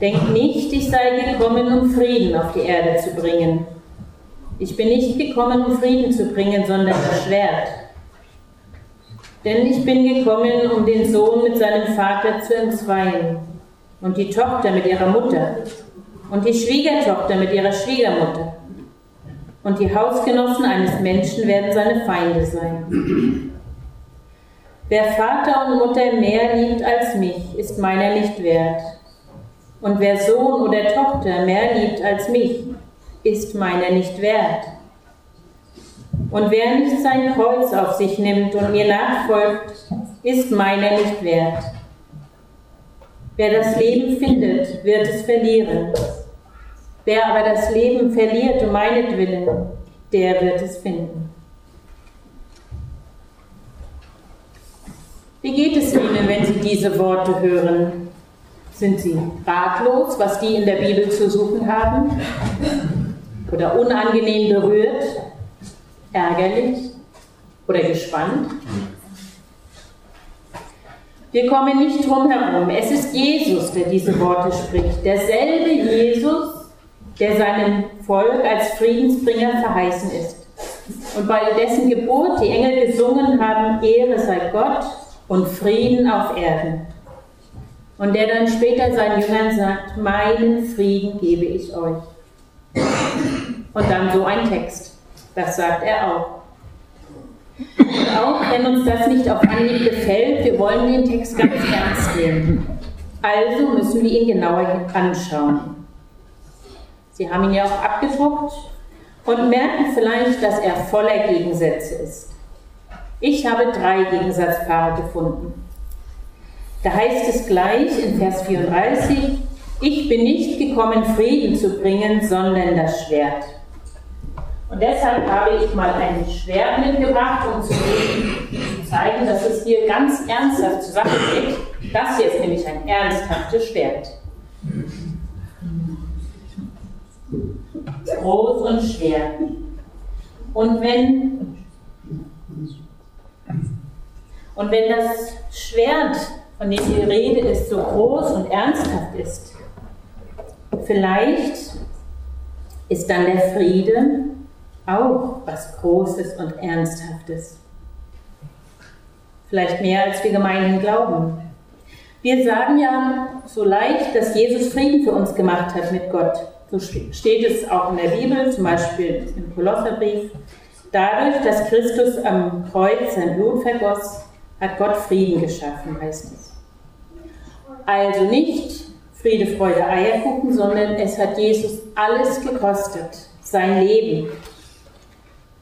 [0.00, 3.66] Denkt nicht, ich sei gekommen, um Frieden auf die Erde zu bringen.
[4.58, 7.68] Ich bin nicht gekommen, um Frieden zu bringen, sondern das Schwert.
[9.44, 13.38] Denn ich bin gekommen, um den Sohn mit seinem Vater zu entzweien
[14.00, 15.56] und die Tochter mit ihrer Mutter
[16.30, 18.54] und die Schwiegertochter mit ihrer Schwiegermutter.
[19.62, 23.52] Und die Hausgenossen eines Menschen werden seine Feinde sein.
[24.88, 28.80] Wer Vater und Mutter mehr liebt als mich, ist meiner nicht wert.
[29.80, 32.64] Und wer Sohn oder Tochter mehr liebt als mich,
[33.22, 34.64] ist meiner nicht wert.
[36.30, 39.72] Und wer nicht sein Kreuz auf sich nimmt und mir nachfolgt,
[40.22, 41.64] ist meiner nicht wert.
[43.36, 45.92] Wer das Leben findet, wird es verlieren.
[47.04, 49.48] Wer aber das Leben verliert um meinetwillen,
[50.12, 51.30] der wird es finden.
[55.42, 58.09] Wie geht es Ihnen, wenn Sie diese Worte hören?
[58.80, 59.14] Sind Sie
[59.46, 62.18] ratlos, was die in der Bibel zu suchen haben?
[63.52, 65.04] Oder unangenehm berührt?
[66.14, 66.92] Ärgerlich?
[67.68, 68.52] Oder gespannt?
[71.30, 72.70] Wir kommen nicht drum herum.
[72.70, 75.04] Es ist Jesus, der diese Worte spricht.
[75.04, 76.70] Derselbe Jesus,
[77.18, 80.36] der seinem Volk als Friedensbringer verheißen ist.
[81.18, 84.86] Und bei dessen Geburt die Engel gesungen haben, Ehre sei Gott
[85.28, 86.89] und Frieden auf Erden.
[88.00, 92.02] Und der dann später seinen Jüngern sagt, meinen Frieden gebe ich euch.
[93.74, 94.96] Und dann so ein Text.
[95.34, 96.26] Das sagt er auch.
[97.58, 102.16] Und auch wenn uns das nicht auf Anhieb gefällt, wir wollen den Text ganz ernst
[102.16, 102.66] nehmen.
[103.20, 105.86] Also müssen wir ihn genauer anschauen.
[107.12, 108.54] Sie haben ihn ja auch abgedruckt
[109.26, 112.30] und merken vielleicht, dass er voller Gegensätze ist.
[113.20, 115.69] Ich habe drei Gegensatzpaare gefunden.
[116.82, 119.38] Da heißt es gleich in Vers 34,
[119.82, 123.44] ich bin nicht gekommen, Frieden zu bringen, sondern das Schwert.
[124.70, 127.74] Und deshalb habe ich mal ein Schwert mitgebracht, um zu,
[128.88, 131.92] zeigen, dass es hier ganz ernsthaft zur Sache geht.
[131.92, 134.08] Das hier ist nämlich ein ernsthaftes Schwert.
[138.22, 139.32] Groß und schwer.
[140.54, 141.56] Und wenn
[144.54, 146.16] und wenn das Schwert,
[146.60, 149.54] von dem die Rede ist, so groß und ernsthaft ist,
[150.84, 151.72] vielleicht
[152.90, 154.24] ist dann der Friede
[154.84, 157.56] auch was Großes und Ernsthaftes.
[159.48, 161.40] Vielleicht mehr, als wir gemeinhin glauben.
[162.20, 166.34] Wir sagen ja so leicht, dass Jesus Frieden für uns gemacht hat mit Gott.
[166.70, 170.30] So steht es auch in der Bibel, zum Beispiel im Kolosserbrief.
[170.92, 174.29] Dadurch, dass Christus am Kreuz sein Blut vergoss,
[174.60, 176.52] hat Gott Frieden geschaffen, heißt es.
[177.86, 178.84] Also nicht
[179.14, 184.28] Friede, Freude, Eierkuchen, sondern es hat Jesus alles gekostet, sein Leben.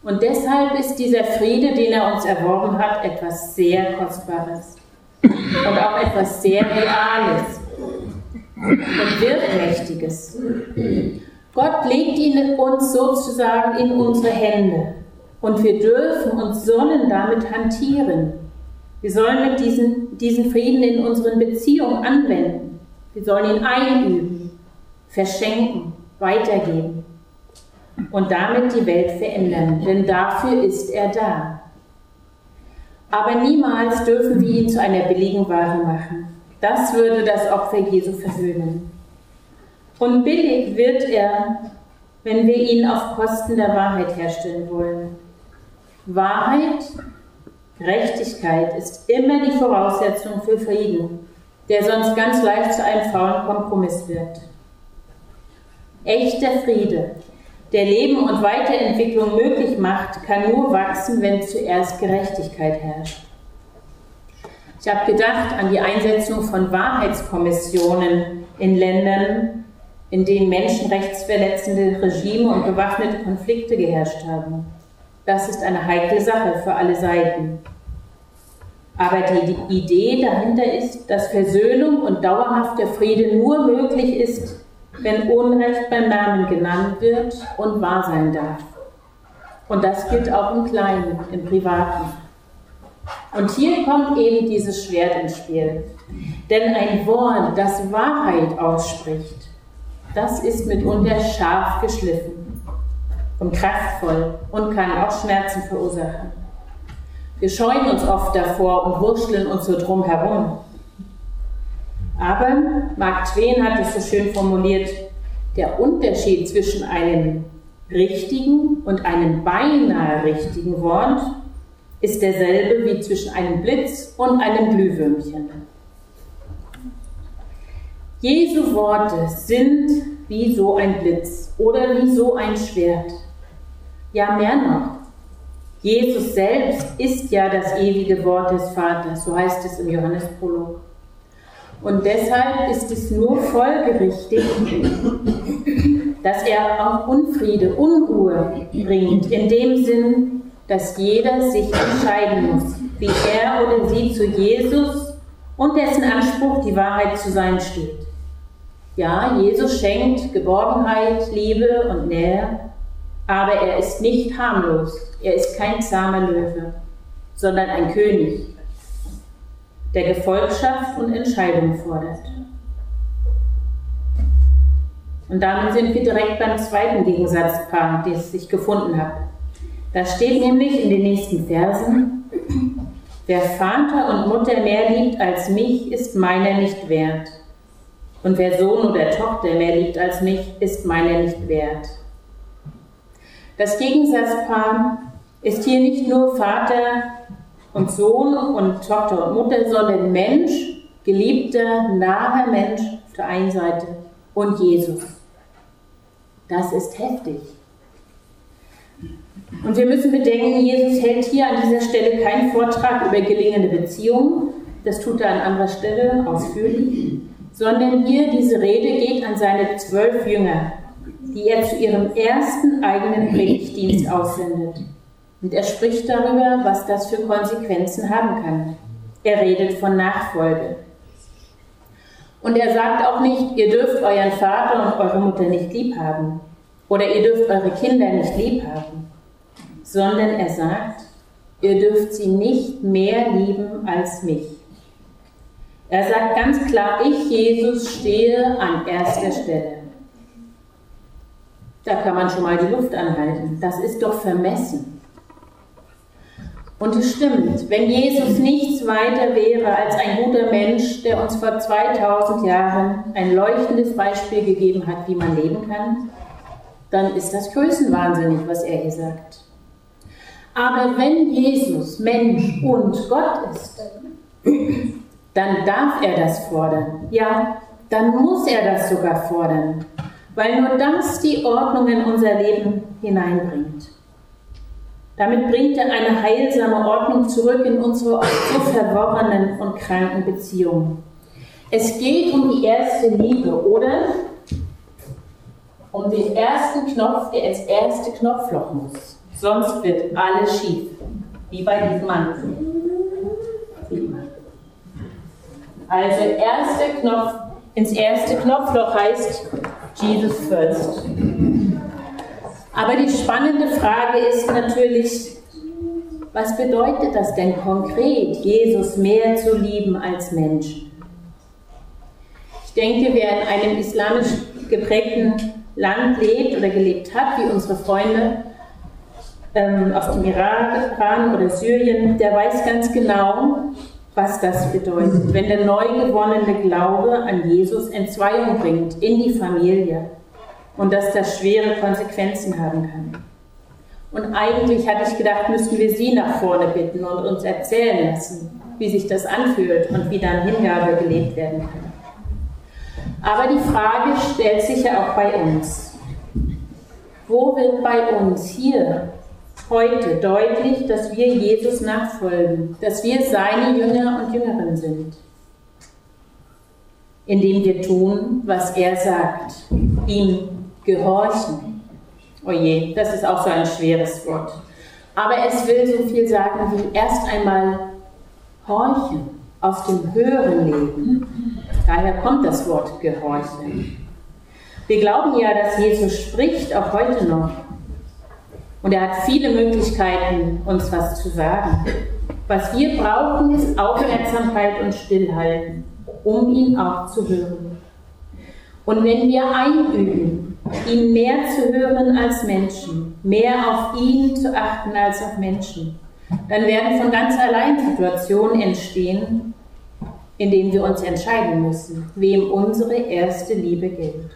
[0.03, 4.77] Und deshalb ist dieser Friede, den er uns erworben hat, etwas sehr Kostbares
[5.23, 7.61] und auch etwas sehr Reales
[8.57, 10.39] und Wirkmächtiges.
[11.55, 14.95] Gott legt ihn uns sozusagen in unsere Hände
[15.41, 18.35] und wir dürfen und sollen damit hantieren.
[19.01, 22.81] Wir sollen diesen, diesen Frieden in unseren Beziehungen anwenden.
[23.15, 24.51] Wir sollen ihn einüben,
[25.09, 27.05] verschenken, weitergeben
[28.11, 31.61] und damit die Welt verändern, denn dafür ist er da.
[33.11, 36.29] Aber niemals dürfen wir ihn zu einer billigen Ware machen.
[36.61, 38.91] Das würde das Opfer Jesu verhöhnen.
[39.99, 41.71] Und billig wird er,
[42.25, 45.17] wenn wir ihn auf Kosten der Wahrheit herstellen wollen.
[46.07, 46.85] Wahrheit
[47.79, 51.29] Gerechtigkeit ist immer die Voraussetzung für Frieden,
[51.69, 54.41] der sonst ganz leicht zu einem faulen Kompromiss wird.
[56.05, 57.17] Echter Friede,
[57.73, 63.27] der Leben und Weiterentwicklung möglich macht, kann nur wachsen, wenn zuerst Gerechtigkeit herrscht.
[64.81, 69.65] Ich habe gedacht an die Einsetzung von Wahrheitskommissionen in Ländern,
[70.11, 74.67] in denen menschenrechtsverletzende Regime und bewaffnete Konflikte geherrscht haben.
[75.29, 77.59] Das ist eine heikle Sache für alle Seiten.
[78.97, 84.65] Aber die Idee dahinter ist, dass Versöhnung und dauerhafter Friede nur möglich ist,
[85.01, 88.63] wenn Unrecht beim Namen genannt wird und wahr sein darf.
[89.69, 92.11] Und das gilt auch im Kleinen, im Privaten.
[93.37, 95.85] Und hier kommt eben dieses Schwert ins Spiel.
[96.49, 99.51] Denn ein Wort, das Wahrheit ausspricht,
[100.15, 102.38] das ist mitunter scharf geschliffen
[103.39, 106.33] und kraftvoll und kann auch Schmerzen verursachen.
[107.41, 110.59] Wir scheuen uns oft davor und wurschteln uns so drum herum.
[112.19, 112.49] Aber
[112.97, 114.91] Mark Twain hat es so schön formuliert,
[115.57, 117.45] der Unterschied zwischen einem
[117.91, 121.21] richtigen und einem beinahe richtigen Wort
[122.01, 125.51] ist derselbe wie zwischen einem Blitz und einem Glühwürmchen.
[128.21, 129.91] Jesu Worte sind
[130.27, 133.13] wie so ein Blitz oder wie so ein Schwert.
[134.13, 134.99] Ja, mehr noch.
[135.83, 140.81] Jesus selbst ist ja das ewige Wort des Vaters, so heißt es im Johannesprolog.
[141.83, 144.43] Und deshalb ist es nur folgerichtig,
[146.23, 153.07] dass er auch Unfriede, Unruhe bringt, in dem Sinn, dass jeder sich entscheiden muss, wie
[153.07, 155.15] er oder sie zu Jesus
[155.57, 158.07] und dessen Anspruch, die Wahrheit zu sein steht.
[158.97, 162.59] Ja, Jesus schenkt Geborgenheit, Liebe und Nähe,
[163.29, 164.99] aber er ist nicht harmlos.
[165.23, 166.73] Er ist kein zahmer Löwe,
[167.35, 168.47] sondern ein König,
[169.95, 172.19] der Gefolgschaft und Entscheidung fordert.
[175.29, 179.25] Und damit sind wir direkt beim zweiten Gegensatzpaar, das ich gefunden habe.
[179.93, 182.31] Da steht nämlich in den nächsten Versen,
[183.27, 187.29] wer Vater und Mutter mehr liebt als mich, ist meiner nicht wert.
[188.23, 191.89] Und wer Sohn oder Tochter mehr liebt als mich, ist meiner nicht wert.
[193.59, 194.99] Das Gegensatzpaar
[195.43, 197.03] ist hier nicht nur Vater
[197.73, 200.53] und Sohn und Tochter und Mutter, sondern Mensch,
[201.05, 203.87] geliebter, naher Mensch auf der einen Seite
[204.35, 205.03] und Jesus.
[206.49, 207.41] Das ist heftig.
[209.65, 214.51] Und wir müssen bedenken, Jesus hält hier an dieser Stelle keinen Vortrag über gelingende Beziehungen,
[214.85, 217.21] das tut er an anderer Stelle ausführlich,
[217.53, 220.73] sondern hier diese Rede geht an seine zwölf Jünger,
[221.39, 224.77] die er zu ihrem ersten eigenen Predigtdienst aussendet.
[225.41, 228.77] Und er spricht darüber, was das für Konsequenzen haben kann.
[229.23, 230.77] Er redet von Nachfolge.
[232.43, 236.41] Und er sagt auch nicht, ihr dürft euren Vater und eure Mutter nicht lieb haben
[236.89, 239.11] oder ihr dürft eure Kinder nicht lieb haben,
[239.85, 241.03] sondern er sagt,
[241.61, 244.47] ihr dürft sie nicht mehr lieben als mich.
[245.89, 249.78] Er sagt ganz klar, ich, Jesus, stehe an erster Stelle.
[251.89, 253.59] Da kann man schon mal die Luft anhalten.
[253.63, 255.01] Das ist doch vermessen.
[256.79, 261.59] Und es stimmt, wenn Jesus nichts weiter wäre als ein guter Mensch, der uns vor
[261.59, 266.11] 2000 Jahren ein leuchtendes Beispiel gegeben hat, wie man leben kann,
[266.91, 269.41] dann ist das größenwahnsinnig, was er hier sagt.
[270.55, 273.81] Aber wenn Jesus Mensch und Gott ist,
[275.33, 277.09] dann darf er das fordern.
[277.11, 279.87] Ja, dann muss er das sogar fordern,
[280.39, 283.89] weil nur das die Ordnung in unser Leben hineinbringt.
[285.17, 291.03] Damit bringt er eine heilsame Ordnung zurück in unsere so verworrenen und kranken Beziehungen.
[291.73, 294.05] Es geht um die erste Liebe, oder?
[295.91, 299.19] Um den ersten Knopf, der ins erste Knopfloch muss.
[299.35, 300.85] Sonst wird alles schief.
[301.51, 302.35] Wie bei diesem Mann.
[305.89, 307.35] Also erster Knopf
[307.79, 309.58] ins erste Knopfloch heißt
[310.01, 311.03] Jesus first.
[312.73, 315.37] Aber die spannende Frage ist natürlich,
[316.33, 320.83] was bedeutet das denn konkret, Jesus mehr zu lieben als Mensch?
[322.67, 324.29] Ich denke, wer in einem islamisch
[324.69, 325.35] geprägten
[325.75, 328.45] Land lebt oder gelebt hat, wie unsere Freunde
[329.55, 333.73] ähm, aus dem Iran oder Syrien, der weiß ganz genau,
[334.19, 340.11] was das bedeutet, wenn der neu gewonnene Glaube an Jesus Entzweiung bringt in die Familie
[340.77, 343.23] und dass das schwere Konsequenzen haben kann.
[344.11, 348.61] Und eigentlich hatte ich gedacht, müssten wir Sie nach vorne bitten und uns erzählen lassen,
[348.79, 351.93] wie sich das anfühlt und wie dann Hingabe gelebt werden kann.
[353.23, 355.97] Aber die Frage stellt sich ja auch bei uns.
[357.29, 359.13] Wo wird bei uns hier
[359.71, 365.17] heute deutlich, dass wir Jesus nachfolgen, dass wir seine Jünger und Jüngerinnen sind?
[367.27, 369.55] Indem wir tun, was er sagt,
[370.07, 370.49] ihm
[370.85, 371.83] gehorchen.
[372.45, 374.53] Oje, das ist auch so ein schweres Wort.
[375.15, 377.91] Aber es will so viel sagen wie erst einmal
[378.67, 379.29] horchen,
[379.61, 381.59] auf dem Hören leben.
[381.87, 384.07] Daher kommt das Wort gehorchen.
[384.87, 387.51] Wir glauben ja, dass Jesus spricht, auch heute noch.
[388.83, 391.85] Und er hat viele Möglichkeiten, uns was zu sagen.
[392.47, 395.85] Was wir brauchen, ist Aufmerksamkeit und Stillhalten,
[396.25, 397.79] um ihn auch zu hören.
[398.85, 400.59] Und wenn wir einüben,
[400.91, 405.99] ihn mehr zu hören als Menschen, mehr auf ihn zu achten als auf Menschen,
[406.49, 409.55] dann werden von ganz allein Situationen entstehen,
[410.39, 414.31] in denen wir uns entscheiden müssen, wem unsere erste Liebe gilt.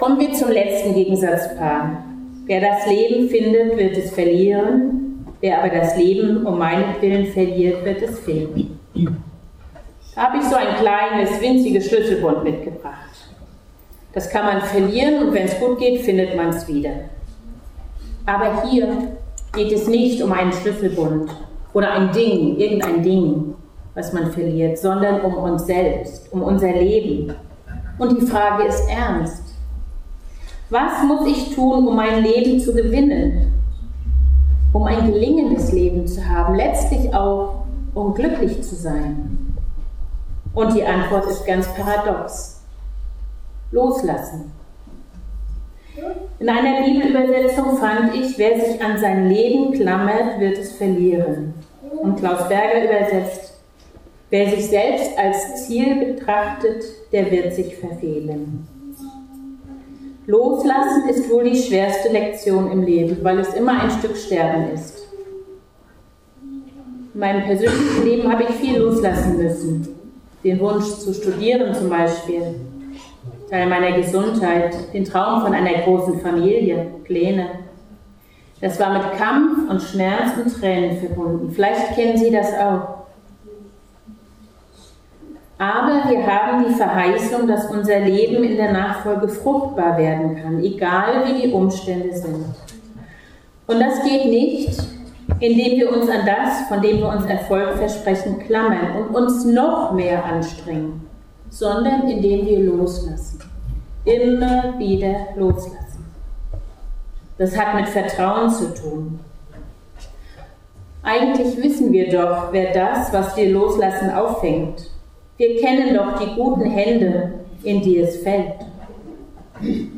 [0.00, 2.02] Kommen wir zum letzten Gegensatzpaar.
[2.46, 5.26] Wer das Leben findet, wird es verlieren.
[5.42, 8.80] Wer aber das Leben um meinetwillen verliert, wird es finden.
[10.14, 13.10] Da habe ich so ein kleines, winziges Schlüsselbund mitgebracht.
[14.14, 16.92] Das kann man verlieren und wenn es gut geht, findet man es wieder.
[18.24, 19.18] Aber hier
[19.52, 21.30] geht es nicht um einen Schlüsselbund
[21.74, 23.54] oder ein Ding, irgendein Ding,
[23.94, 27.34] was man verliert, sondern um uns selbst, um unser Leben.
[27.98, 29.49] Und die Frage ist ernst.
[30.70, 33.52] Was muss ich tun, um mein Leben zu gewinnen?
[34.72, 39.56] Um ein gelingendes Leben zu haben, letztlich auch, um glücklich zu sein?
[40.54, 42.62] Und die Antwort ist ganz paradox.
[43.72, 44.52] Loslassen.
[46.38, 51.52] In einer Bibelübersetzung fand ich, wer sich an sein Leben klammert, wird es verlieren.
[52.00, 53.54] Und Klaus Berger übersetzt,
[54.30, 58.68] wer sich selbst als Ziel betrachtet, der wird sich verfehlen.
[60.30, 65.08] Loslassen ist wohl die schwerste Lektion im Leben, weil es immer ein Stück Sterben ist.
[67.12, 69.88] In meinem persönlichen Leben habe ich viel loslassen müssen.
[70.44, 72.54] Den Wunsch zu studieren zum Beispiel,
[73.50, 77.48] Teil meiner Gesundheit, den Traum von einer großen Familie, Pläne.
[78.60, 81.50] Das war mit Kampf und Schmerz und Tränen verbunden.
[81.50, 82.99] Vielleicht kennen Sie das auch.
[85.60, 91.26] Aber wir haben die Verheißung, dass unser Leben in der Nachfolge fruchtbar werden kann, egal
[91.26, 92.46] wie die Umstände sind.
[93.66, 94.70] Und das geht nicht,
[95.38, 99.92] indem wir uns an das, von dem wir uns Erfolg versprechen, klammern und uns noch
[99.92, 101.06] mehr anstrengen,
[101.50, 103.40] sondern indem wir loslassen.
[104.06, 106.06] Immer wieder loslassen.
[107.36, 109.20] Das hat mit Vertrauen zu tun.
[111.02, 114.90] Eigentlich wissen wir doch, wer das, was wir loslassen, auffängt
[115.40, 117.32] wir kennen doch die guten Hände,
[117.62, 118.56] in die es fällt.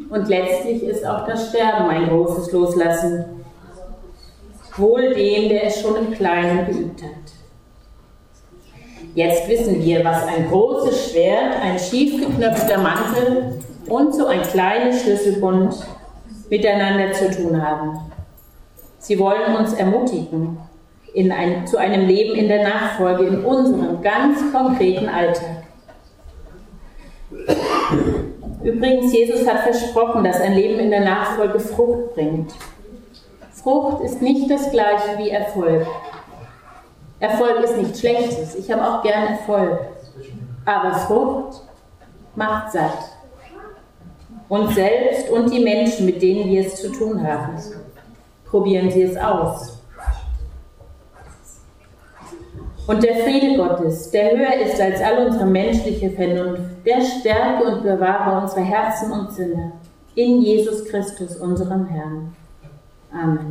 [0.08, 3.24] Und letztlich ist auch das Sterben ein großes Loslassen.
[4.76, 7.10] Wohl dem, der es schon im Kleinen geübt hat.
[9.16, 13.58] Jetzt wissen wir, was ein großes Schwert, ein schief geknöpfter Mantel
[13.88, 15.74] und so ein kleines Schlüsselbund
[16.50, 17.98] miteinander zu tun haben.
[18.98, 20.56] Sie wollen uns ermutigen,
[21.14, 25.62] ein, zu einem Leben in der Nachfolge, in unserem ganz konkreten Alltag.
[28.62, 32.52] Übrigens, Jesus hat versprochen, dass ein Leben in der Nachfolge Frucht bringt.
[33.50, 35.86] Frucht ist nicht das gleiche wie Erfolg.
[37.20, 38.54] Erfolg ist nichts Schlechtes.
[38.54, 39.78] Ich habe auch gern Erfolg.
[40.64, 41.62] Aber Frucht
[42.34, 42.98] macht satt.
[44.48, 47.54] Uns selbst und die Menschen, mit denen wir es zu tun haben.
[48.44, 49.81] Probieren Sie es aus.
[52.86, 57.82] Und der Friede Gottes, der höher ist als all unsere menschliche Vernunft, der stärke und
[57.82, 59.72] bewahre unsere Herzen und Sinne
[60.14, 62.34] in Jesus Christus, unserem Herrn.
[63.12, 63.50] Amen.